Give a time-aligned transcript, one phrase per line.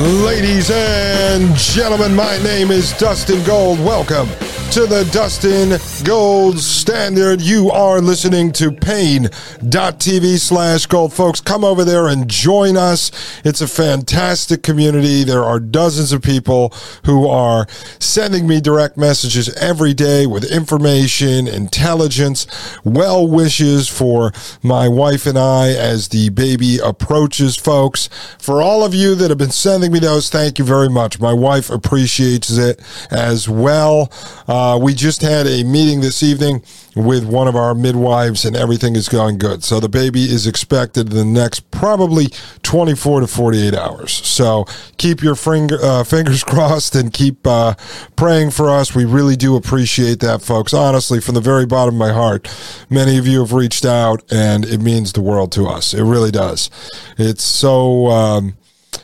[0.00, 3.78] Ladies and gentlemen, my name is Dustin Gold.
[3.80, 4.30] Welcome
[4.72, 7.40] to the Dustin Gold Standard.
[7.40, 11.12] You are listening to paine.tv slash gold.
[11.12, 13.10] Folks, come over there and join us.
[13.44, 15.24] It's a fantastic community.
[15.24, 16.72] There are dozens of people
[17.04, 17.66] who are
[17.98, 22.46] sending me direct messages every day with information, intelligence,
[22.84, 24.30] well wishes for
[24.62, 28.08] my wife and I as the baby approaches, folks.
[28.38, 31.18] For all of you that have been sending me those, thank you very much.
[31.18, 34.12] My wife appreciates it as well.
[34.46, 36.62] Uh, we just had a meeting this evening
[36.96, 39.62] with one of our midwives, and everything is going good.
[39.62, 42.26] So the baby is expected in the next probably
[42.62, 44.12] 24 to 48 hours.
[44.12, 44.64] So
[44.96, 47.74] keep your finger, uh, fingers crossed and keep uh,
[48.16, 48.94] praying for us.
[48.94, 50.74] We really do appreciate that, folks.
[50.74, 52.48] Honestly, from the very bottom of my heart,
[52.88, 55.94] many of you have reached out, and it means the world to us.
[55.94, 56.70] It really does.
[57.18, 58.08] It's so.
[58.08, 58.56] Um,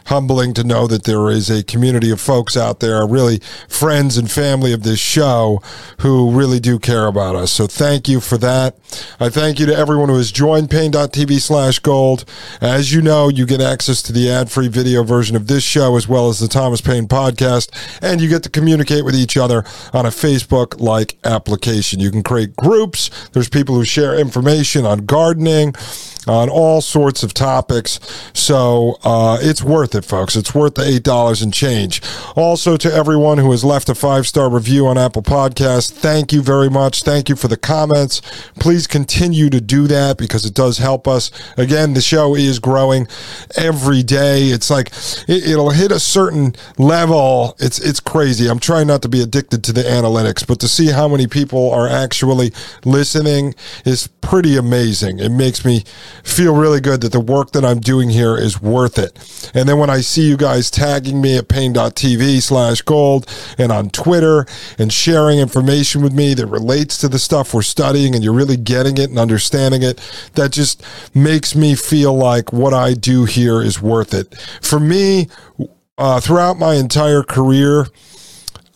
[0.07, 4.31] humbling to know that there is a community of folks out there, really friends and
[4.31, 5.63] family of this show,
[6.01, 7.53] who really do care about us.
[7.53, 8.77] So thank you for that.
[9.21, 12.25] I thank you to everyone who has joined paine.tv slash gold.
[12.61, 15.97] As you know, you get access to the ad free video version of this show
[15.97, 17.71] as well as the Thomas Paine podcast,
[18.03, 22.01] and you get to communicate with each other on a Facebook like application.
[22.01, 23.11] You can create groups.
[23.33, 25.75] There's people who share information on gardening
[26.27, 28.01] on all sorts of topics.
[28.35, 30.37] So uh, it's worth it, folks.
[30.37, 32.03] It's worth the $8 and change.
[32.35, 36.43] Also, to everyone who has left a five star review on Apple Podcasts, thank you
[36.43, 37.03] very much.
[37.03, 38.21] Thank you for the comments.
[38.59, 41.31] Please continue to do that because it does help us.
[41.57, 43.07] Again, the show is growing
[43.57, 44.45] every day.
[44.45, 44.93] It's like
[45.29, 47.57] it, will hit a certain level.
[47.59, 48.49] It's it's crazy.
[48.49, 51.71] I'm trying not to be addicted to the analytics, but to see how many people
[51.71, 52.53] are actually
[52.85, 53.55] listening
[53.85, 55.21] is pretty amazing.
[55.21, 55.85] It makes me
[56.25, 59.13] feel really good that the work that I'm doing here is worth it.
[59.55, 63.27] And then when I see you guys tagging me at paine.tv slash gold
[63.59, 64.47] and on Twitter
[64.79, 68.57] and sharing information with me that relates to the stuff we're studying and you're really
[68.57, 70.01] getting it and understanding it,
[70.35, 70.83] that just
[71.15, 74.35] makes me feel like what I do here is worth it.
[74.63, 75.29] For me,
[75.99, 77.87] uh, throughout my entire career,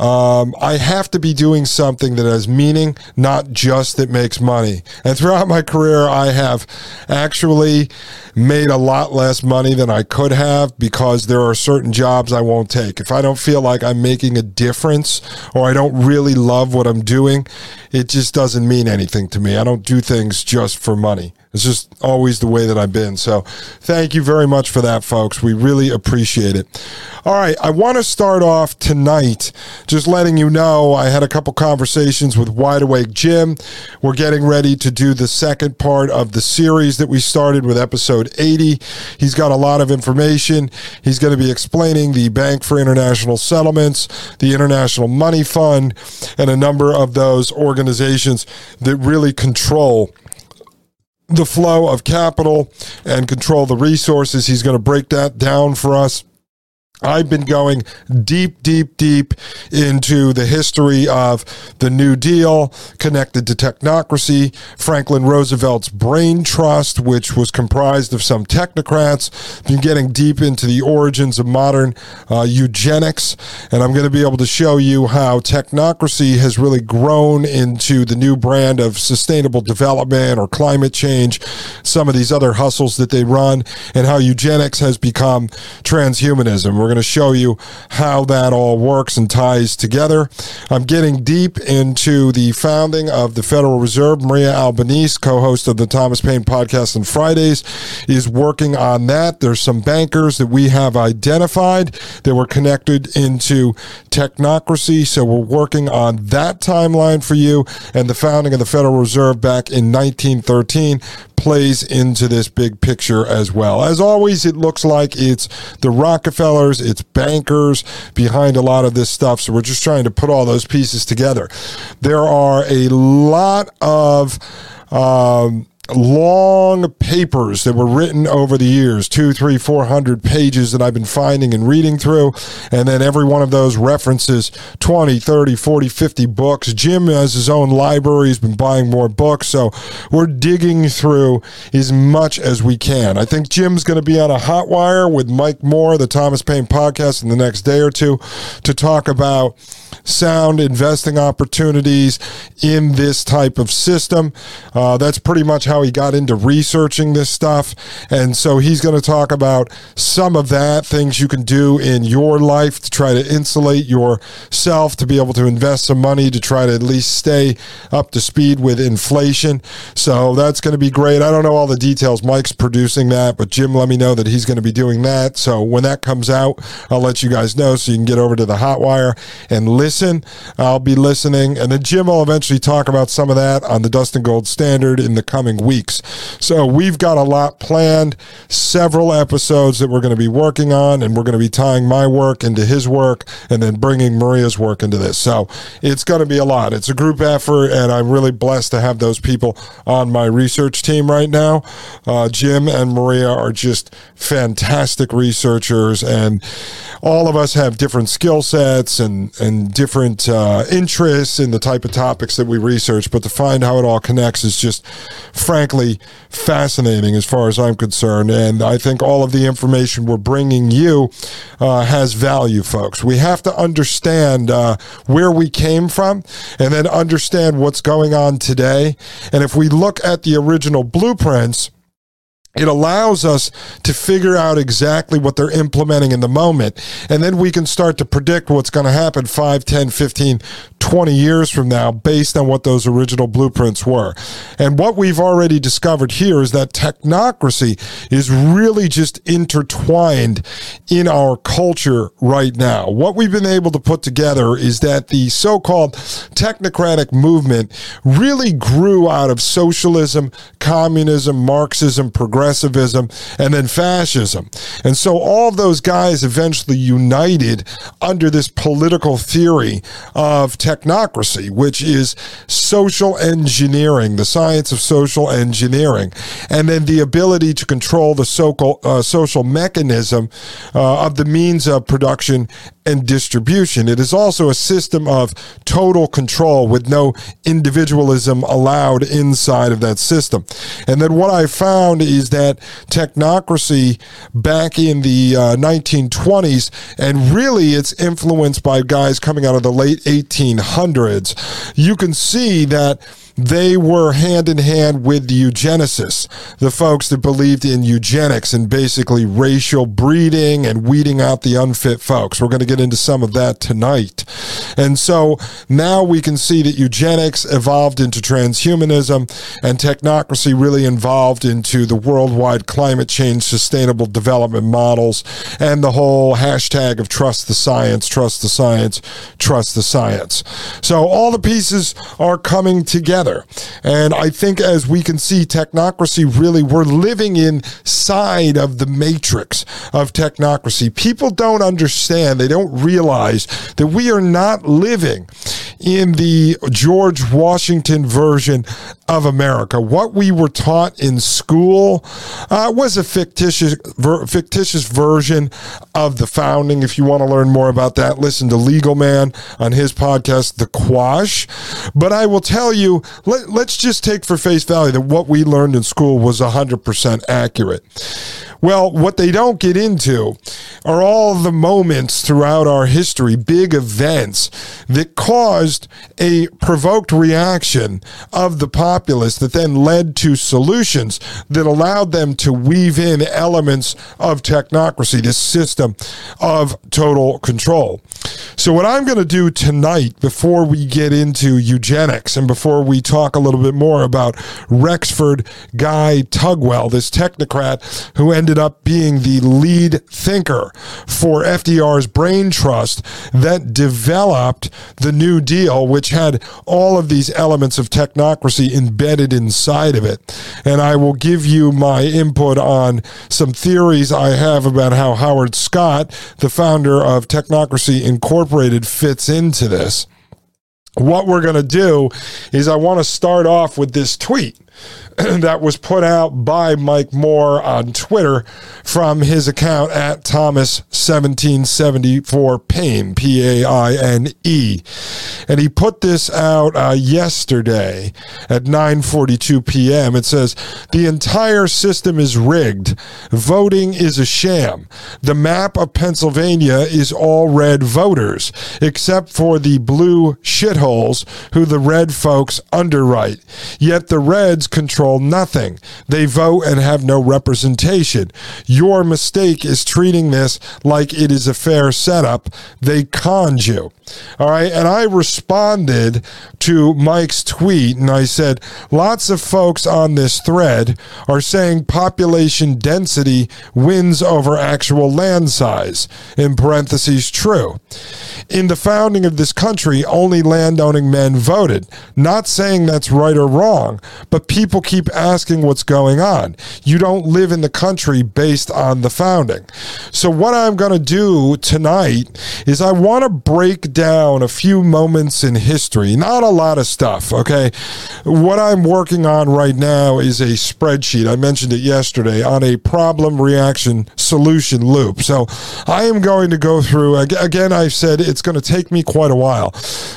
[0.00, 4.82] um, I have to be doing something that has meaning, not just that makes money.
[5.04, 6.66] And throughout my career, I have
[7.06, 7.90] actually
[8.34, 12.40] made a lot less money than I could have because there are certain jobs I
[12.40, 12.98] won't take.
[12.98, 15.20] If I don't feel like I'm making a difference
[15.54, 17.46] or I don't really love what I'm doing,
[17.92, 19.58] it just doesn't mean anything to me.
[19.58, 21.34] I don't do things just for money.
[21.52, 23.16] It's just always the way that I've been.
[23.16, 23.40] So
[23.80, 25.42] thank you very much for that, folks.
[25.42, 26.66] We really appreciate it.
[27.24, 27.56] All right.
[27.60, 29.50] I want to start off tonight
[29.88, 33.56] just letting you know I had a couple conversations with Wide Awake Jim.
[34.00, 37.76] We're getting ready to do the second part of the series that we started with
[37.76, 38.78] episode 80.
[39.18, 40.70] He's got a lot of information.
[41.02, 45.94] He's going to be explaining the Bank for International Settlements, the International Money Fund,
[46.38, 48.46] and a number of those organizations
[48.80, 50.14] that really control
[51.30, 52.72] the flow of capital
[53.04, 54.46] and control the resources.
[54.46, 56.24] He's going to break that down for us
[57.02, 57.82] I've been going
[58.24, 59.34] deep, deep, deep
[59.72, 61.44] into the history of
[61.78, 68.44] the New Deal connected to technocracy, Franklin Roosevelt's brain trust, which was comprised of some
[68.44, 71.94] technocrats, been getting deep into the origins of modern
[72.30, 73.36] uh, eugenics,
[73.72, 78.04] and I'm going to be able to show you how technocracy has really grown into
[78.04, 81.40] the new brand of sustainable development or climate change,
[81.82, 83.64] some of these other hustles that they run,
[83.94, 85.48] and how eugenics has become
[85.82, 86.78] transhumanism.
[86.78, 87.56] We're going to show you
[87.90, 90.28] how that all works and ties together.
[90.70, 94.22] I'm getting deep into the founding of the Federal Reserve.
[94.22, 97.62] Maria Albanese, co host of the Thomas Paine podcast on Fridays,
[98.08, 99.40] is working on that.
[99.40, 101.94] There's some bankers that we have identified
[102.24, 103.72] that were connected into
[104.10, 105.06] technocracy.
[105.06, 107.64] So we're working on that timeline for you
[107.94, 111.00] and the founding of the Federal Reserve back in 1913
[111.40, 113.82] plays into this big picture as well.
[113.82, 117.84] As always, it looks like it's the Rockefellers, it's bankers
[118.14, 119.40] behind a lot of this stuff.
[119.40, 121.48] So we're just trying to put all those pieces together.
[122.00, 124.38] There are a lot of.
[124.92, 130.82] Um, long papers that were written over the years two three four hundred pages that
[130.82, 132.32] i've been finding and reading through
[132.70, 134.50] and then every one of those references
[134.80, 136.72] 20 30 40 50 books.
[136.72, 138.28] Jim has his own library.
[138.28, 139.48] He's been buying more books.
[139.48, 139.70] So
[140.10, 141.42] we're digging through
[141.72, 143.18] as much as we can.
[143.18, 146.42] I think jim's going to be on a hot wire with mike moore the thomas
[146.42, 148.18] paine podcast in the next day or two
[148.62, 149.56] to talk about
[150.04, 152.18] sound investing opportunities
[152.62, 154.32] in this type of system.
[154.74, 157.74] Uh, that's pretty much how how he got into researching this stuff.
[158.10, 162.04] And so he's going to talk about some of that, things you can do in
[162.04, 166.40] your life to try to insulate yourself, to be able to invest some money to
[166.40, 167.56] try to at least stay
[167.90, 169.62] up to speed with inflation.
[169.94, 171.22] So that's going to be great.
[171.22, 172.22] I don't know all the details.
[172.22, 175.38] Mike's producing that, but Jim let me know that he's going to be doing that.
[175.38, 176.60] So when that comes out,
[176.90, 179.14] I'll let you guys know so you can get over to the hot wire
[179.48, 180.24] and listen.
[180.58, 181.56] I'll be listening.
[181.56, 185.00] And then Jim will eventually talk about some of that on the Dustin Gold Standard
[185.00, 186.02] in the coming week weeks.
[186.40, 188.16] So we've got a lot planned,
[188.48, 191.86] several episodes that we're going to be working on, and we're going to be tying
[191.86, 195.16] my work into his work and then bringing Maria's work into this.
[195.16, 195.46] So
[195.80, 196.72] it's going to be a lot.
[196.72, 199.56] It's a group effort, and I'm really blessed to have those people
[199.86, 201.62] on my research team right now.
[202.04, 206.42] Uh, Jim and Maria are just fantastic researchers, and
[207.00, 211.84] all of us have different skill sets and, and different uh, interests in the type
[211.84, 214.84] of topics that we research, but to find how it all connects is just
[215.60, 218.30] frankly fascinating as far as I'm concerned.
[218.30, 221.10] And I think all of the information we're bringing you
[221.60, 223.04] uh, has value, folks.
[223.04, 226.24] We have to understand uh, where we came from
[226.58, 228.96] and then understand what's going on today.
[229.34, 231.70] And if we look at the original blueprints,
[232.56, 233.50] it allows us
[233.84, 236.80] to figure out exactly what they're implementing in the moment.
[237.08, 240.40] And then we can start to predict what's going to happen 5, 10, 15,
[240.80, 244.14] 20 years from now based on what those original blueprints were.
[244.58, 247.78] And what we've already discovered here is that technocracy
[248.10, 250.44] is really just intertwined
[250.90, 252.90] in our culture right now.
[252.90, 257.72] What we've been able to put together is that the so called technocratic movement
[258.04, 262.39] really grew out of socialism, communism, Marxism, progressivism,
[263.38, 264.50] and then fascism.
[264.84, 267.64] And so all those guys eventually united
[268.00, 269.82] under this political theory
[270.14, 272.16] of technocracy technocracy, which is
[272.46, 276.12] social engineering, the science of social engineering,
[276.48, 278.54] and then the ability to control the so-
[278.84, 280.28] uh, social mechanism
[280.74, 282.48] uh, of the means of production
[282.86, 283.88] and distribution.
[283.88, 285.34] It is also a system of
[285.64, 287.12] total control with no
[287.44, 290.44] individualism allowed inside of that system.
[290.86, 292.58] And then what I found is that
[292.90, 294.00] technocracy
[294.34, 299.72] back in the uh, 1920s, and really it's influenced by guys coming out of the
[299.72, 303.00] late 1800s, you can see that
[303.36, 308.68] they were hand in hand with the eugenicists, the folks that believed in eugenics and
[308.68, 312.40] basically racial breeding and weeding out the unfit folks.
[312.40, 314.24] We're going to get into some of that tonight.
[314.76, 319.30] And so now we can see that eugenics evolved into transhumanism
[319.62, 325.24] and technocracy really evolved into the worldwide climate change sustainable development models
[325.60, 329.00] and the whole hashtag of trust the science, trust the science,
[329.38, 330.42] trust the science.
[330.82, 333.29] So all the pieces are coming together
[333.82, 339.64] And I think as we can see, technocracy really, we're living inside of the matrix
[339.92, 340.94] of technocracy.
[340.94, 343.46] People don't understand, they don't realize
[343.76, 345.28] that we are not living
[345.80, 348.64] in the George Washington version
[349.10, 349.80] of America.
[349.80, 352.04] What we were taught in school
[352.48, 355.50] uh, was a fictitious ver- fictitious version
[355.96, 356.84] of the founding.
[356.84, 360.56] If you want to learn more about that, listen to Legal Man on his podcast,
[360.56, 361.48] The Quash.
[361.92, 365.42] But I will tell you, let, let's just take for face value that what we
[365.42, 367.82] learned in school was 100% accurate.
[368.62, 370.36] Well, what they don't get into
[370.84, 374.50] are all the moments throughout our history, big events
[374.86, 375.88] that caused
[376.18, 378.02] a provoked reaction
[378.32, 383.94] of the populace that then led to solutions that allowed them to weave in elements
[384.18, 385.96] of technocracy, this system
[386.40, 388.00] of total control.
[388.56, 393.00] So, what I'm going to do tonight, before we get into eugenics and before we
[393.00, 394.36] talk a little bit more about
[394.68, 400.72] Rexford Guy Tugwell, this technocrat who ended up being the lead thinker
[401.06, 407.78] for FDR's brain trust that developed the New Deal, which had all of these elements
[407.78, 410.20] of technocracy embedded inside of it.
[410.64, 415.54] And I will give you my input on some theories I have about how Howard
[415.54, 420.06] Scott, the founder of Technocracy Incorporated, fits into this.
[420.94, 422.10] What we're going to do
[422.52, 424.58] is I want to start off with this tweet
[425.16, 428.42] that was put out by Mike Moore on Twitter
[428.84, 434.80] from his account at Thomas1774 Paine, P A I N E.
[435.48, 438.14] And he put this out uh, yesterday
[438.48, 440.16] at 9:42 p.m.
[440.16, 440.56] It says
[440.92, 442.98] the entire system is rigged.
[443.30, 444.88] Voting is a sham.
[445.20, 451.78] The map of Pennsylvania is all red voters, except for the blue shitholes who the
[451.78, 453.44] red folks underwrite.
[453.78, 455.78] Yet the reds control nothing.
[456.08, 458.30] They vote and have no representation.
[458.66, 462.48] Your mistake is treating this like it is a fair setup.
[462.80, 463.92] They conned you.
[464.38, 464.72] All right.
[464.72, 466.24] And I responded
[466.60, 468.60] to Mike's tweet and I said,
[468.90, 470.98] lots of folks on this thread
[471.28, 476.08] are saying population density wins over actual land size.
[476.36, 477.78] In parentheses, true.
[478.48, 481.86] In the founding of this country, only landowning men voted.
[482.16, 484.00] Not saying that's right or wrong,
[484.30, 486.56] but people keep asking what's going on.
[486.82, 489.64] You don't live in the country based on the founding.
[490.10, 494.82] So, what I'm going to do tonight is I want to break down a few
[494.82, 497.70] moments in history, not a lot of stuff, okay?
[498.24, 501.30] What I'm working on right now is a spreadsheet.
[501.30, 505.22] I mentioned it yesterday on a problem reaction solution loop.
[505.22, 505.46] So,
[505.86, 509.30] I am going to go through, again, I've said it's going to take me quite
[509.30, 509.70] a while,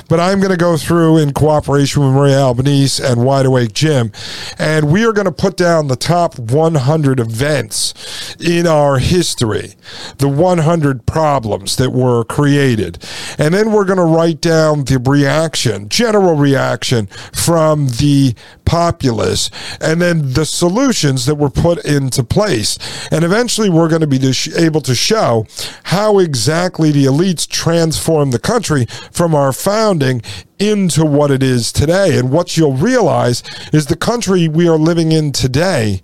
[0.09, 4.11] but I'm going to go through in cooperation with Maria Albanese and Wide Awake Jim,
[4.57, 9.75] and we are going to put down the top 100 events in our history,
[10.17, 13.03] the 100 problems that were created.
[13.37, 19.49] And then we're going to write down the reaction, general reaction from the populace,
[19.81, 22.77] and then the solutions that were put into place.
[23.11, 25.45] And eventually we're going to be able to show
[25.83, 30.21] how exactly the elites transformed the country from our founding
[30.63, 32.17] into what it is today.
[32.17, 36.01] And what you'll realize is the country we are living in today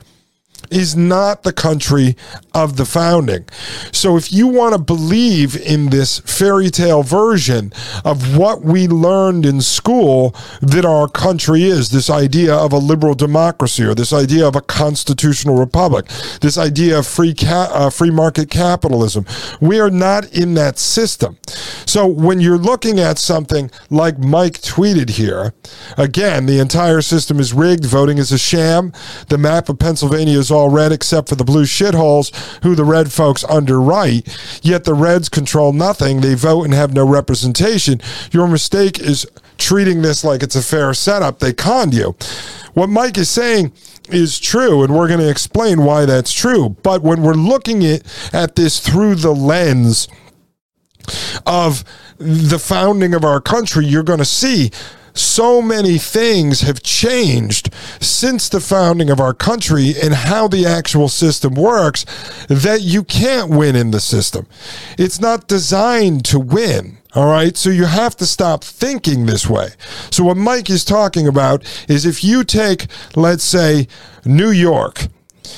[0.71, 2.15] is not the country
[2.53, 3.45] of the founding.
[3.91, 7.71] So if you want to believe in this fairy tale version
[8.03, 13.15] of what we learned in school that our country is, this idea of a liberal
[13.15, 16.05] democracy or this idea of a constitutional republic,
[16.41, 19.25] this idea of free ca- uh, free market capitalism,
[19.61, 21.37] we are not in that system.
[21.85, 25.53] So when you're looking at something like Mike tweeted here,
[25.97, 28.91] again, the entire system is rigged, voting is a sham,
[29.29, 33.11] the map of Pennsylvania is all red except for the blue shitholes who the red
[33.11, 34.27] folks underwrite,
[34.63, 36.21] yet the reds control nothing.
[36.21, 38.01] They vote and have no representation.
[38.31, 39.25] Your mistake is
[39.57, 41.39] treating this like it's a fair setup.
[41.39, 42.15] They conned you.
[42.73, 43.73] What Mike is saying
[44.09, 46.75] is true, and we're going to explain why that's true.
[46.83, 50.07] But when we're looking at, at this through the lens
[51.45, 51.83] of
[52.17, 54.71] the founding of our country, you're going to see
[55.13, 61.09] so many things have changed since the founding of our country and how the actual
[61.09, 62.05] system works
[62.47, 64.47] that you can't win in the system.
[64.97, 66.97] It's not designed to win.
[67.15, 67.57] All right.
[67.57, 69.69] So you have to stop thinking this way.
[70.11, 72.85] So what Mike is talking about is if you take,
[73.15, 73.87] let's say,
[74.25, 75.07] New York,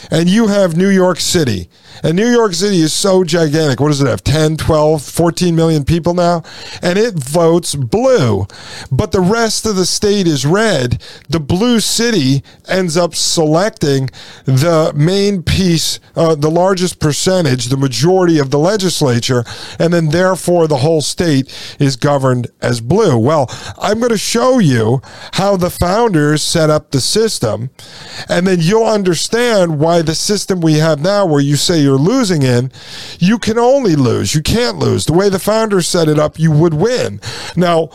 [0.09, 1.69] and you have New York City.
[2.03, 3.79] And New York City is so gigantic.
[3.79, 4.23] What does it have?
[4.23, 6.43] 10, 12, 14 million people now?
[6.81, 8.47] And it votes blue.
[8.91, 11.01] But the rest of the state is red.
[11.29, 14.09] The blue city ends up selecting
[14.45, 19.43] the main piece, uh, the largest percentage, the majority of the legislature.
[19.79, 23.17] And then therefore the whole state is governed as blue.
[23.17, 25.01] Well, I'm going to show you
[25.33, 27.69] how the founders set up the system.
[28.29, 32.41] And then you'll understand why the system we have now, where you say you're losing
[32.41, 32.71] in,
[33.19, 34.33] you can only lose.
[34.33, 35.05] You can't lose.
[35.05, 37.19] The way the founders set it up, you would win.
[37.57, 37.89] Now,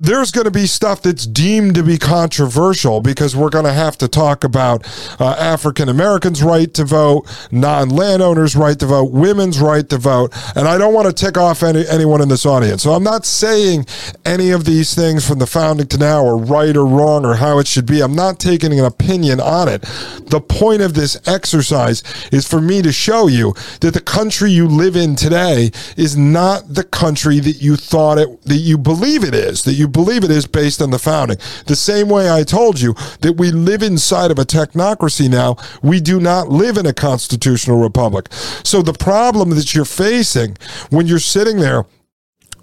[0.00, 3.98] there's going to be stuff that's deemed to be controversial because we're going to have
[3.98, 4.86] to talk about
[5.20, 10.32] uh, African Americans' right to vote, non landowners' right to vote, women's right to vote.
[10.56, 12.82] And I don't want to tick off any, anyone in this audience.
[12.82, 13.84] So I'm not saying
[14.24, 17.58] any of these things from the founding to now are right or wrong or how
[17.58, 18.00] it should be.
[18.00, 19.82] I'm not taking an opinion on it.
[19.82, 22.02] The point of this exercise
[22.32, 26.72] is for me to show you that the country you live in today is not
[26.72, 30.30] the country that you thought it, that you believe it is, that you believe it
[30.30, 31.38] is based on the founding.
[31.66, 36.00] The same way I told you that we live inside of a technocracy now, we
[36.00, 38.28] do not live in a constitutional republic.
[38.64, 40.56] So the problem that you're facing
[40.90, 41.84] when you're sitting there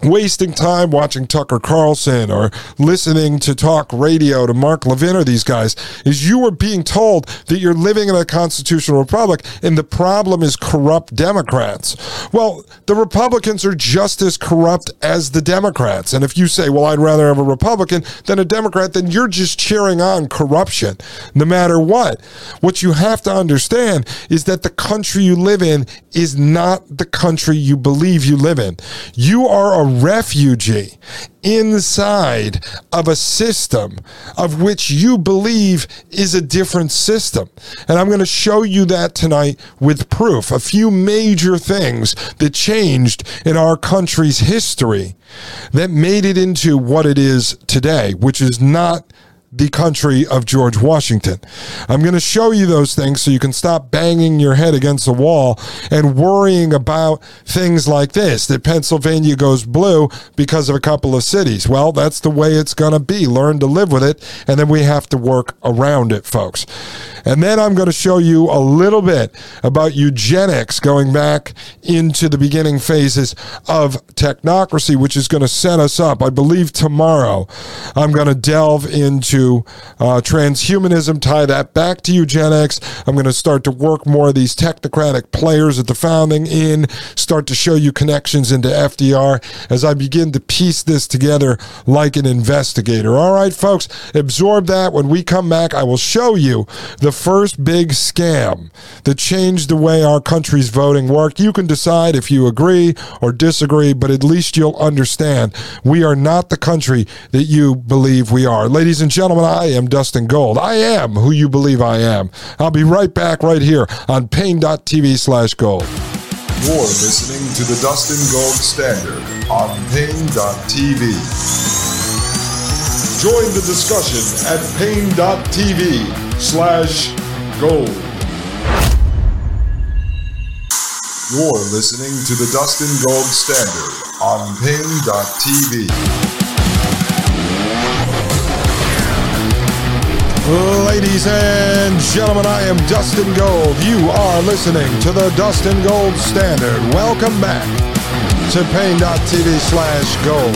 [0.04, 5.44] wasting time watching Tucker Carlson or listening to talk radio to Mark Levin or these
[5.44, 5.76] guys
[6.06, 10.44] is you are being told that you're living in a constitutional republic and the problem
[10.44, 11.96] is corrupt Democrats.
[12.32, 16.14] Well, the Republicans are just as corrupt as the Democrats.
[16.14, 19.28] And if you say, well, I'd rather have a Republican than a Democrat, then you're
[19.28, 20.98] just cheering on corruption
[21.34, 22.22] no matter what.
[22.62, 27.06] What you have to understand is that the country you live in is not the
[27.06, 28.78] country you believe you live in.
[29.14, 30.98] You are a refugee
[31.44, 33.98] inside of a system
[34.38, 37.50] of which you believe is a different system.
[37.88, 40.52] And I'm going to show you that tonight with proof.
[40.52, 45.16] A few major things that changed in our country's history
[45.72, 49.12] that made it into what it is today, which is not
[49.52, 51.40] the country of George Washington.
[51.88, 55.06] I'm going to show you those things so you can stop banging your head against
[55.06, 55.58] the wall
[55.90, 61.24] and worrying about things like this that Pennsylvania goes blue because of a couple of
[61.24, 61.68] cities.
[61.68, 63.26] Well, that's the way it's going to be.
[63.26, 66.66] Learn to live with it, and then we have to work around it, folks.
[67.24, 72.28] And then I'm going to show you a little bit about eugenics going back into
[72.28, 73.34] the beginning phases
[73.68, 76.22] of technocracy, which is going to set us up.
[76.22, 77.48] I believe tomorrow
[77.96, 79.37] I'm going to delve into
[80.00, 82.80] uh, transhumanism, tie that back to eugenics.
[83.08, 86.90] I'm going to start to work more of these technocratic players at the founding in,
[87.16, 92.16] start to show you connections into FDR as I begin to piece this together like
[92.16, 93.18] an investigator.
[93.18, 94.94] All right, folks, absorb that.
[94.94, 96.66] When we come back, I will show you
[97.00, 98.72] the first big scam
[99.04, 101.40] that changed the way our country's voting worked.
[101.40, 106.16] You can decide if you agree or disagree, but at least you'll understand we are
[106.16, 108.68] not the country that you believe we are.
[108.68, 110.58] Ladies and gentlemen, I am Dustin Gold.
[110.58, 112.32] I am who you believe I am.
[112.60, 115.84] I'll be right back right here on Paine.tv slash gold.
[116.64, 121.02] You're listening to the Dustin Gold Standard on Paine.tv.
[123.22, 127.12] Join the discussion at Paine.tv slash
[127.60, 127.90] gold.
[131.34, 136.27] You're listening to the Dustin Gold Standard on Paine.tv.
[140.48, 143.76] Ladies and gentlemen, I am Dustin Gold.
[143.84, 146.80] You are listening to the Dustin Gold Standard.
[146.94, 147.68] Welcome back
[148.54, 150.56] to Paine.tv slash gold.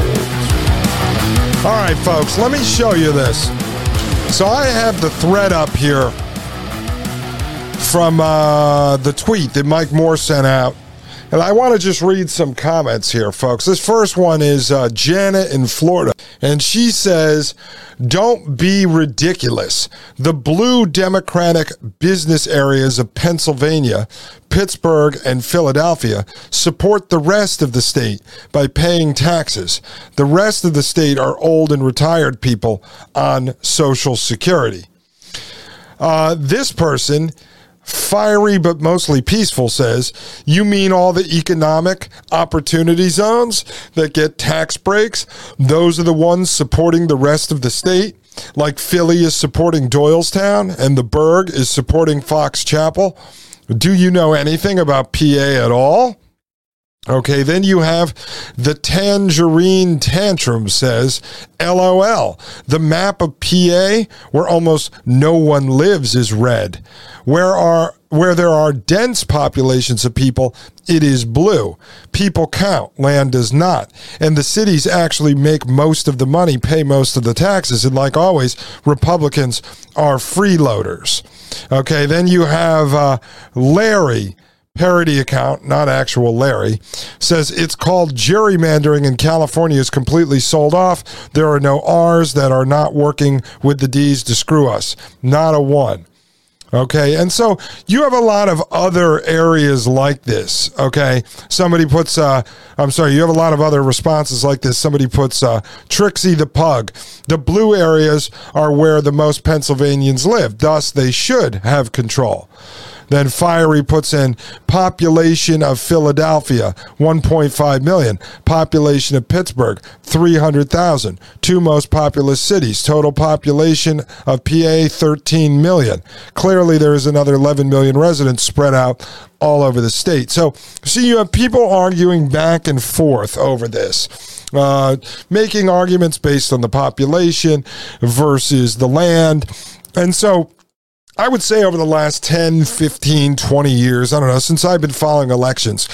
[1.66, 3.48] All right, folks, let me show you this.
[4.34, 6.10] So I have the thread up here
[7.92, 10.74] from uh, the tweet that Mike Moore sent out.
[11.34, 13.66] And I want to just read some comments here, folks.
[13.66, 16.14] This first one is uh, Janet in Florida.
[16.42, 17.54] And she says,
[18.02, 19.90] Don't be ridiculous.
[20.18, 24.08] The blue Democratic business areas of Pennsylvania,
[24.50, 29.82] Pittsburgh, and Philadelphia support the rest of the state by paying taxes.
[30.16, 34.86] The rest of the state are old and retired people on Social Security.
[36.00, 37.30] Uh, this person
[37.84, 40.14] fiery but mostly peaceful says,
[40.46, 43.66] You mean all the economic opportunity zones
[43.96, 45.26] that get tax breaks?
[45.58, 48.16] Those are the ones supporting the rest of the state?
[48.56, 53.18] Like Philly is supporting Doylestown and the Burgh is supporting Fox Chapel?
[53.68, 56.21] Do you know anything about PA at all?
[57.10, 58.14] Okay, then you have
[58.56, 61.20] the tangerine tantrum says,
[61.60, 62.40] LOL.
[62.68, 66.84] The map of PA where almost no one lives is red.
[67.26, 70.56] Where are where there are dense populations of people,
[70.88, 71.76] it is blue.
[72.12, 73.92] People count, land does not.
[74.20, 77.84] And the cities actually make most of the money, pay most of the taxes.
[77.84, 79.64] And like always, Republicans
[79.96, 81.24] are freeloaders.
[81.72, 83.18] Okay, then you have uh,
[83.56, 84.36] Larry
[84.76, 86.80] parody account, not actual Larry,
[87.20, 91.32] says it's called gerrymandering in California is completely sold off.
[91.34, 94.96] There are no R's that are not working with the D's to screw us.
[95.22, 96.06] Not a one.
[96.74, 97.16] Okay.
[97.18, 100.72] And so you have a lot of other areas like this.
[100.80, 101.24] Okay.
[101.50, 102.44] Somebody puts, uh,
[102.78, 104.78] I'm sorry, you have a lot of other responses like this.
[104.78, 106.94] Somebody puts uh, Trixie the pug.
[107.28, 110.60] The blue areas are where the most Pennsylvanians live.
[110.60, 112.48] Thus, they should have control.
[113.12, 118.18] Then Fiery puts in population of Philadelphia, 1.5 million.
[118.46, 121.20] Population of Pittsburgh, 300,000.
[121.42, 122.82] Two most populous cities.
[122.82, 126.02] Total population of PA, 13 million.
[126.36, 129.06] Clearly, there is another 11 million residents spread out
[129.42, 130.32] all over the state.
[130.32, 130.54] So,
[130.86, 134.08] see, you have people arguing back and forth over this.
[134.54, 134.96] Uh,
[135.30, 137.66] making arguments based on the population
[138.00, 139.46] versus the land.
[139.96, 140.50] And so
[141.18, 144.80] I would say over the last 10, 15, 20 years, I don't know, since I've
[144.80, 145.90] been following elections,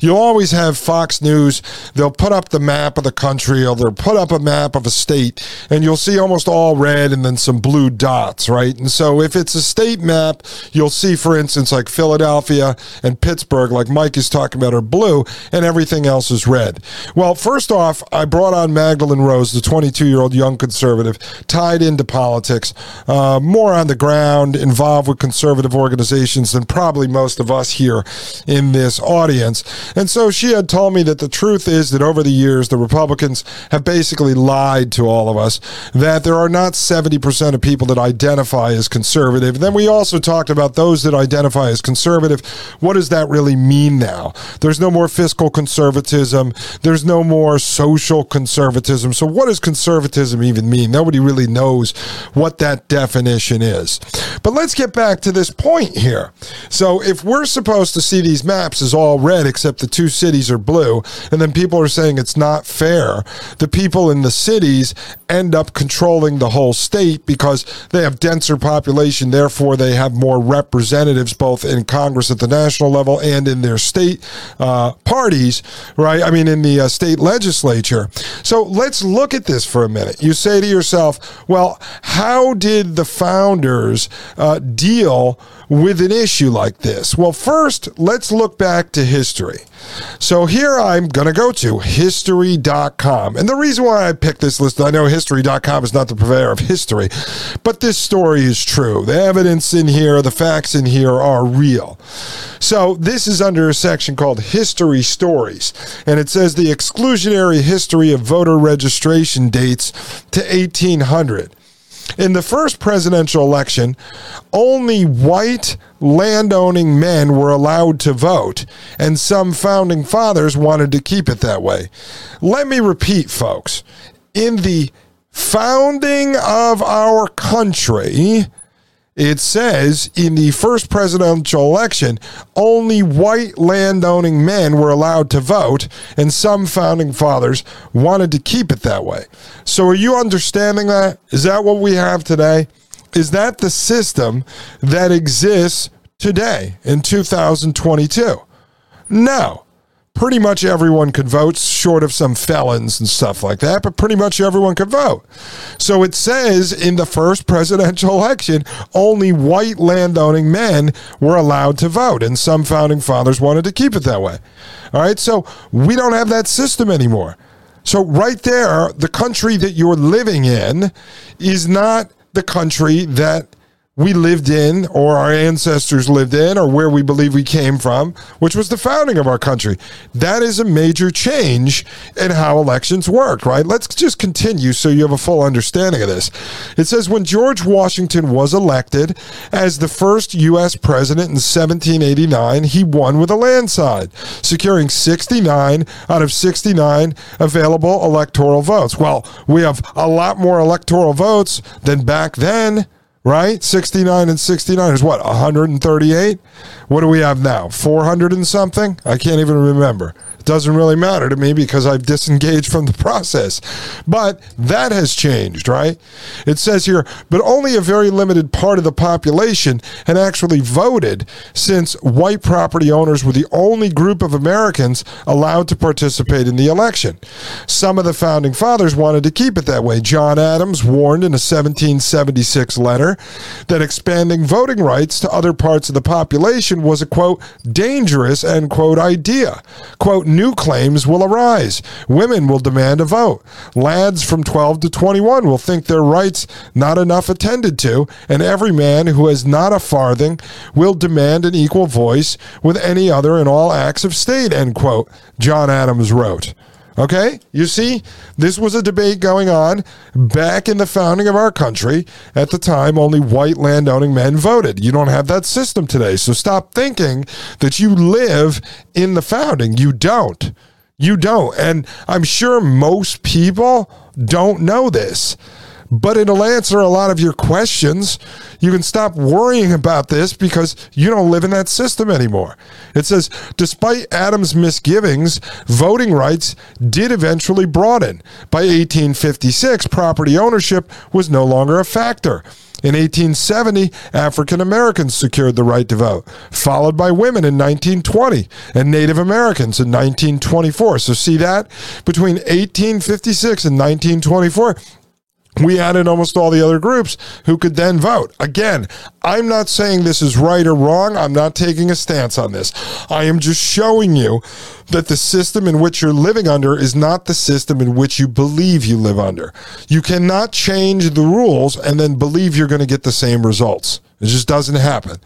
[0.00, 1.60] you'll always have Fox News.
[1.94, 4.86] They'll put up the map of the country or they'll put up a map of
[4.86, 8.76] a state and you'll see almost all red and then some blue dots, right?
[8.78, 13.72] And so if it's a state map, you'll see, for instance, like Philadelphia and Pittsburgh,
[13.72, 16.82] like Mike is talking about, are blue and everything else is red.
[17.14, 21.82] Well, first off, I brought on Magdalene Rose, the 22 year old young conservative, tied
[21.82, 22.72] into politics,
[23.06, 28.04] uh, more on the ground involved with conservative organizations than probably most of us here
[28.46, 29.64] in this audience.
[29.96, 32.76] And so she had told me that the truth is that over the years, the
[32.76, 35.60] Republicans have basically lied to all of us
[35.92, 39.56] that there are not 70% of people that identify as conservative.
[39.56, 42.40] And then we also talked about those that identify as conservative.
[42.80, 44.32] What does that really mean now?
[44.60, 49.12] There's no more fiscal conservatism, there's no more social conservatism.
[49.12, 50.90] So, what does conservatism even mean?
[50.90, 51.92] Nobody really knows
[52.34, 54.00] what that definition is.
[54.42, 56.32] But let's get back to this point here.
[56.68, 60.50] So, if we're supposed to see these maps as all red except the two cities
[60.50, 63.24] are blue, and then people are saying it's not fair,
[63.58, 64.94] the people in the cities
[65.28, 70.40] end up controlling the whole state because they have denser population, therefore they have more
[70.40, 75.62] representatives both in Congress at the national level and in their state uh, parties,
[75.96, 76.22] right?
[76.22, 78.08] I mean, in the uh, state legislature.
[78.42, 80.22] So let's look at this for a minute.
[80.22, 84.08] You say to yourself, well, how did the founders
[84.42, 87.16] uh, deal with an issue like this?
[87.16, 89.60] Well, first, let's look back to history.
[90.18, 93.36] So here I'm going to go to history.com.
[93.36, 96.50] And the reason why I picked this list, I know history.com is not the purveyor
[96.50, 97.08] of history,
[97.62, 99.04] but this story is true.
[99.04, 101.98] The evidence in here, the facts in here are real.
[102.58, 105.72] So this is under a section called History Stories.
[106.04, 109.92] And it says the exclusionary history of voter registration dates
[110.32, 111.54] to 1800.
[112.18, 113.96] In the first presidential election,
[114.52, 118.66] only white landowning men were allowed to vote,
[118.98, 121.88] and some founding fathers wanted to keep it that way.
[122.40, 123.82] Let me repeat, folks.
[124.34, 124.90] In the
[125.30, 128.46] founding of our country,
[129.14, 132.18] it says in the first presidential election,
[132.56, 138.72] only white landowning men were allowed to vote, and some founding fathers wanted to keep
[138.72, 139.24] it that way.
[139.64, 141.18] So, are you understanding that?
[141.30, 142.68] Is that what we have today?
[143.14, 144.44] Is that the system
[144.80, 148.40] that exists today in 2022?
[149.10, 149.61] No
[150.14, 154.14] pretty much everyone could vote, short of some felons and stuff like that, but pretty
[154.14, 155.24] much everyone could vote.
[155.78, 161.88] So it says in the first presidential election, only white landowning men were allowed to
[161.88, 164.38] vote, and some founding fathers wanted to keep it that way.
[164.92, 167.36] All right, so we don't have that system anymore.
[167.84, 170.92] So, right there, the country that you're living in
[171.40, 173.56] is not the country that
[173.94, 178.12] we lived in or our ancestors lived in or where we believe we came from,
[178.38, 179.76] which was the founding of our country.
[180.14, 181.84] That is a major change
[182.16, 183.66] in how elections work, right?
[183.66, 186.30] Let's just continue so you have a full understanding of this.
[186.78, 189.18] It says when George Washington was elected
[189.52, 190.74] as the first U.S.
[190.74, 198.62] president in 1789, he won with a landslide, securing 69 out of 69 available electoral
[198.62, 198.96] votes.
[198.96, 202.86] Well, we have a lot more electoral votes than back then
[203.24, 203.62] right?
[203.62, 206.38] 69 and 69 is what, 138?
[206.88, 207.68] What do we have now?
[207.68, 208.98] 400 and something?
[209.04, 210.14] I can't even remember.
[210.44, 213.60] Doesn't really matter to me because I've disengaged from the process.
[214.06, 215.98] But that has changed, right?
[216.46, 221.28] It says here, but only a very limited part of the population had actually voted
[221.54, 226.66] since white property owners were the only group of Americans allowed to participate in the
[226.66, 227.18] election.
[227.66, 230.00] Some of the founding fathers wanted to keep it that way.
[230.00, 233.16] John Adams warned in a 1776 letter
[233.68, 238.70] that expanding voting rights to other parts of the population was a quote dangerous end
[238.70, 239.62] quote idea.
[239.98, 241.82] Quote new claims will arise.
[242.08, 243.42] Women will demand a vote.
[243.74, 248.72] Lads from 12 to 21 will think their rights not enough attended to, and every
[248.72, 250.40] man who has not a farthing
[250.74, 255.08] will demand an equal voice with any other in all acts of state, end quote,
[255.38, 256.54] John Adams wrote.
[256.98, 257.40] Okay?
[257.52, 258.02] You see,
[258.36, 262.06] this was a debate going on back in the founding of our country.
[262.34, 264.84] At the time, only white landowning men voted.
[264.84, 266.16] You don't have that system today.
[266.16, 267.24] So stop thinking
[267.60, 268.60] that you live
[268.94, 269.76] in the founding.
[269.76, 270.52] You don't.
[270.98, 271.58] You don't.
[271.58, 275.36] And I'm sure most people don't know this
[275.92, 278.18] but it'll answer a lot of your questions.
[278.60, 282.56] You can stop worrying about this because you don't live in that system anymore.
[282.94, 283.28] It says,
[283.58, 288.22] despite Adams' misgivings, voting rights did eventually broaden.
[288.50, 292.42] By 1856, property ownership was no longer a factor.
[292.82, 298.90] In 1870, African Americans secured the right to vote, followed by women in 1920 and
[298.90, 300.98] Native Americans in 1924.
[301.00, 301.70] So, see that?
[302.04, 304.76] Between 1856 and 1924,
[305.60, 308.34] we added almost all the other groups who could then vote.
[308.40, 308.86] Again,
[309.22, 311.16] I'm not saying this is right or wrong.
[311.16, 312.72] I'm not taking a stance on this.
[313.10, 314.40] I am just showing you
[314.88, 318.28] that the system in which you're living under is not the system in which you
[318.28, 319.52] believe you live under.
[319.88, 324.00] You cannot change the rules and then believe you're going to get the same results.
[324.22, 325.16] It just doesn't happen.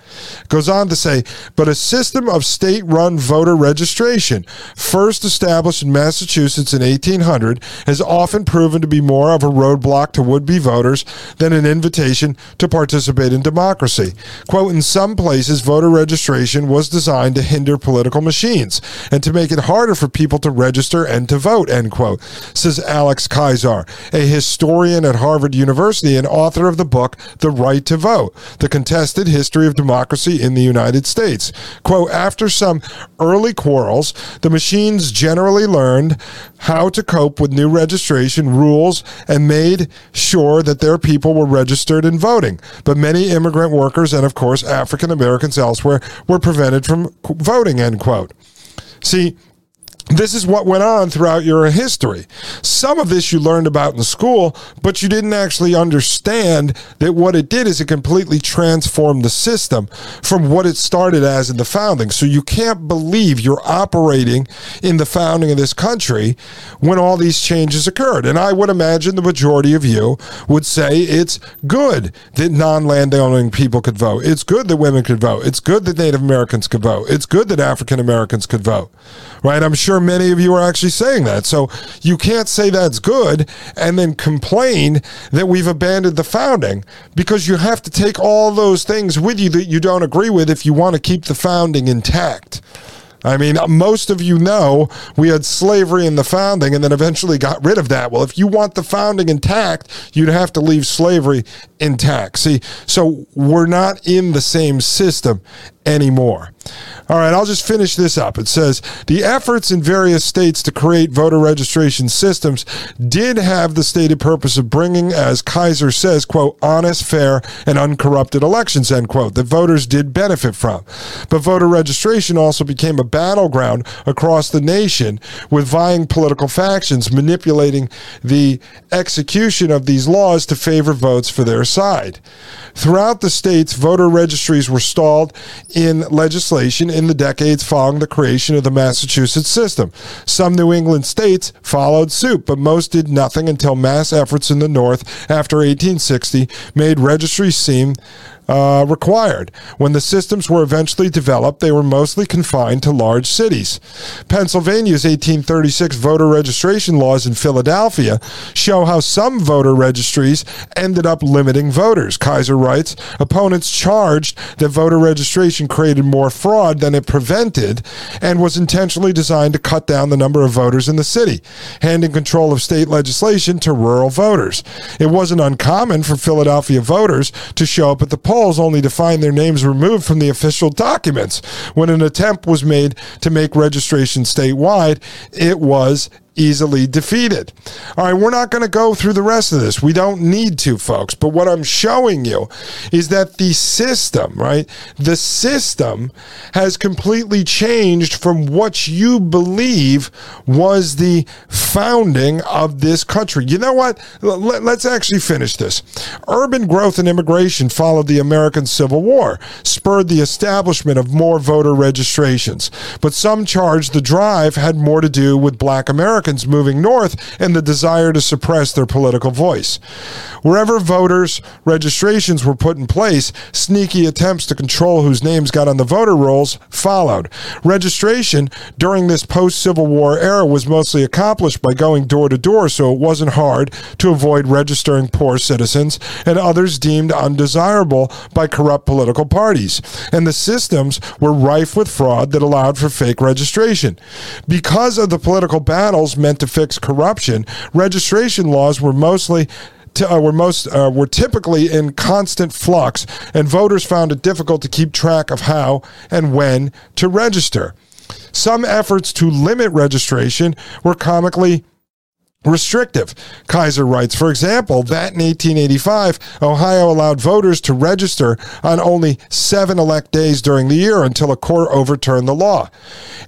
[0.49, 1.23] Goes on to say,
[1.55, 8.01] but a system of state run voter registration, first established in Massachusetts in 1800, has
[8.01, 11.05] often proven to be more of a roadblock to would be voters
[11.37, 14.15] than an invitation to participate in democracy.
[14.49, 18.81] Quote, in some places, voter registration was designed to hinder political machines
[19.13, 22.23] and to make it harder for people to register and to vote, end quote,
[22.55, 27.85] says Alex Keyssar, a historian at Harvard University and author of the book, The Right
[27.87, 28.35] to Vote.
[28.59, 31.53] The contested history of democracy in the United States.
[31.83, 32.83] Quote, after some
[33.21, 36.17] early quarrels, the machines generally learned
[36.59, 42.05] how to cope with new registration rules and made sure that their people were registered
[42.05, 42.61] and voting.
[42.85, 48.01] But many immigrant workers and, of course, African Americans elsewhere were prevented from voting, end
[48.01, 48.33] quote.
[49.07, 49.37] See,
[50.09, 52.27] this is what went on throughout your history.
[52.63, 57.35] Some of this you learned about in school, but you didn't actually understand that what
[57.35, 59.89] it did is it completely transformed the system
[60.23, 62.11] from what it started as in the founding.
[62.11, 64.47] So you can't believe you're operating
[64.81, 66.37] in the founding of this country
[66.79, 68.27] when all these changes occurred.
[68.27, 73.51] And I would imagine the majority of you would say it's good that non landowning
[73.51, 74.25] people could vote.
[74.25, 75.45] It's good that women could vote.
[75.45, 77.07] It's good that Native Americans could vote.
[77.11, 78.93] It's good that African Americans could vote.
[79.43, 79.63] Right?
[79.63, 81.47] I'm sure sure many of you are actually saying that.
[81.47, 81.71] So
[82.03, 85.01] you can't say that's good and then complain
[85.33, 89.49] that we've abandoned the founding because you have to take all those things with you
[89.51, 92.61] that you don't agree with if you want to keep the founding intact.
[93.25, 97.39] I mean, most of you know we had slavery in the founding and then eventually
[97.39, 98.13] got rid of that.
[98.13, 101.43] Well, if you want the founding intact, you'd have to leave slavery
[101.81, 102.39] intact.
[102.39, 105.41] See, so we're not in the same system
[105.87, 106.51] anymore.
[107.09, 108.37] All right, I'll just finish this up.
[108.37, 112.65] It says the efforts in various states to create voter registration systems
[112.99, 118.43] did have the stated purpose of bringing, as Keyssar says, quote, honest, fair, and uncorrupted
[118.43, 120.85] elections, end quote, that voters did benefit from.
[121.31, 127.89] But voter registration also became a battleground across the nation with vying political factions manipulating
[128.25, 128.59] the
[128.91, 132.21] execution of these laws to favor votes for their side.
[132.75, 135.33] Throughout the states, voter registries were stalled
[135.75, 139.93] in legislation in the decades following the creation of the Massachusetts system.
[140.25, 144.69] Some New England states followed suit, but most did nothing until mass efforts in the
[144.69, 147.95] North after 1860 made registries seem
[148.49, 149.51] uh, required.
[149.79, 153.81] When the systems were eventually developed, they were mostly confined to large cities.
[154.29, 158.21] Pennsylvania's 1836 voter registration laws in Philadelphia
[158.55, 160.45] show how some voter registries
[160.77, 162.17] ended up limiting voters.
[162.17, 167.83] Keyssar writes opponents charged that voter registration created more fraud than it prevented
[168.23, 171.41] and was intentionally designed to cut down the number of voters in the city,
[171.83, 174.63] handing control of state legislation to rural voters.
[175.01, 178.91] It wasn't uncommon for Philadelphia voters to show up at the polls polls only to
[178.91, 181.41] find their names removed from the official documents.
[181.73, 185.01] When an attempt was made to make registration statewide,
[185.33, 187.53] it was easily defeated.
[187.97, 189.83] All right, we're not going to go through the rest of this.
[189.83, 191.15] We don't need to, folks.
[191.15, 192.49] But what I'm showing you
[192.93, 194.69] is that the system, right?
[194.97, 196.13] The system
[196.53, 200.11] has completely changed from what you believe
[200.47, 203.45] was the founding of this country.
[203.47, 203.99] You know what?
[204.21, 205.83] Let's actually finish this.
[206.29, 211.75] Urban growth and immigration followed the American Civil War, spurred the establishment of more voter
[211.75, 212.71] registrations.
[213.01, 217.41] But some charge the drive had more to do with black Americans Americans moving north
[217.41, 219.77] and the desire to suppress their political voice.
[220.43, 225.77] Wherever voters' registrations were put in place, sneaky attempts to control whose names got on
[225.77, 227.29] the voter rolls followed.
[227.63, 232.69] Registration during this post Civil War era was mostly accomplished by going door to door,
[232.69, 238.87] so it wasn't hard to avoid registering poor citizens and others deemed undesirable by corrupt
[238.87, 239.81] political parties.
[240.13, 243.99] And the systems were rife with fraud that allowed for fake registration.
[244.49, 249.49] Because of the political battles meant to fix corruption, registration laws were mostly
[250.03, 254.69] uh, were most uh, were typically in constant flux, and voters found it difficult to
[254.69, 257.75] keep track of how and when to register.
[258.33, 261.65] Some efforts to limit registration were comically
[262.47, 263.15] restrictive.
[263.49, 269.79] Keyssar writes, for example, that in 1885, Ohio allowed voters to register on only seven
[269.79, 272.71] elect days during the year until a court overturned the law.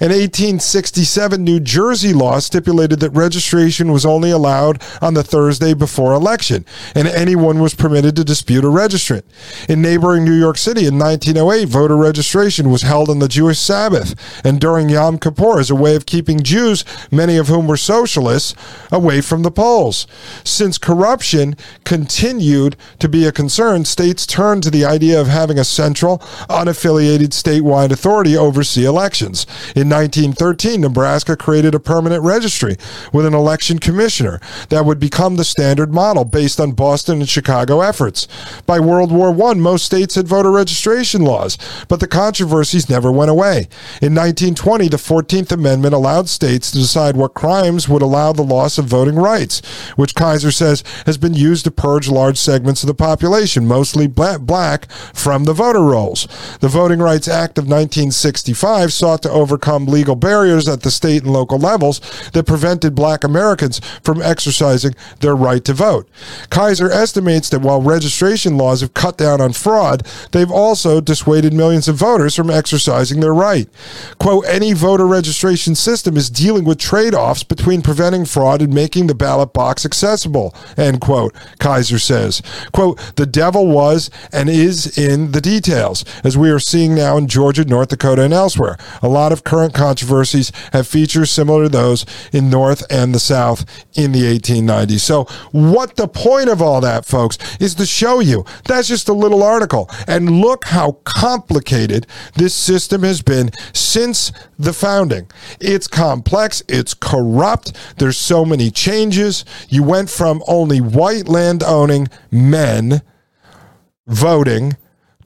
[0.01, 6.13] In 1867 New Jersey law stipulated that registration was only allowed on the Thursday before
[6.13, 9.23] election, and anyone was permitted to dispute a registrant.
[9.69, 14.15] In neighboring New York City in 1908, voter registration was held on the Jewish Sabbath
[14.45, 18.55] and during Yom Kippur as a way of keeping Jews, many of whom were socialists,
[18.93, 20.07] away from the polls.
[20.45, 25.65] Since corruption continued to be a concern, states turned to the idea of having a
[25.65, 26.19] central,
[26.49, 29.47] unaffiliated statewide authority oversee elections.
[29.75, 32.77] In 1913, Nebraska created a permanent registry
[33.13, 37.81] with an election commissioner that would become the standard model based on Boston and Chicago
[37.81, 38.29] efforts.
[38.67, 41.57] By World War I, most states had voter registration laws,
[41.89, 43.69] but the controversies never went away.
[44.03, 48.77] In 1920, the 14th Amendment allowed states to decide what crimes would allow the loss
[48.77, 49.61] of voting rights,
[49.97, 54.91] which Keyssar says has been used to purge large segments of the population, mostly black,
[54.91, 56.27] from the voter rolls.
[56.61, 61.33] The Voting Rights Act of 1965 sought to overcome legal barriers at the state and
[61.33, 62.01] local levels
[62.33, 66.09] that prevented black Americans from exercising their right to vote.
[66.51, 71.89] Keyssar estimates that while registration laws have cut down on fraud, they've also dissuaded millions
[71.89, 73.69] of voters from exercising their right.
[74.19, 79.09] Quote, any voter registration system is dealing with trade offs between preventing fraud and making
[79.09, 82.41] the ballot box accessible, end quote, Keyssar says.
[82.73, 87.27] Quote, the devil was and is in the details, as we are seeing now in
[87.27, 88.77] Georgia, North Dakota, and elsewhere.
[89.03, 93.65] A lot of current controversies have features similar to those in North and the South
[93.95, 95.01] in the 1890s.
[95.01, 99.13] So, what the point of all that, folks, is to show you that's just a
[99.13, 99.91] little article.
[100.07, 105.29] And look how complicated this system has been since the founding.
[105.61, 109.45] It's complex, it's corrupt, there's so many changes.
[109.69, 113.03] You went from only white land owning men
[114.07, 114.77] voting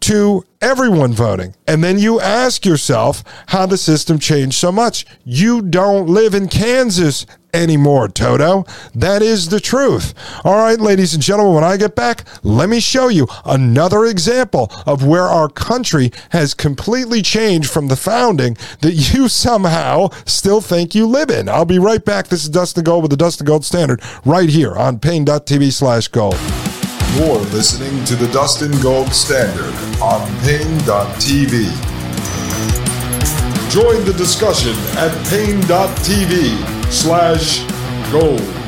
[0.01, 1.55] to everyone voting.
[1.67, 5.07] And then you ask yourself how the system changed so much.
[5.25, 8.65] You don't live in Kansas anymore, Toto.
[8.95, 10.15] That is the truth.
[10.45, 14.71] All right, ladies and gentlemen, when I get back, let me show you another example
[14.87, 20.95] of where our country has completely changed from the founding that you somehow still think
[20.95, 21.49] you live in.
[21.49, 22.29] I'll be right back.
[22.29, 26.37] This is Dustin Gold with the Dustin Gold Standard right here on Paine.tv slash gold.
[27.15, 31.69] You're listening to the Dustin Gold Standard on Paine.tv.
[33.71, 37.65] Join the discussion at Paine.tv slash
[38.13, 38.62] gold.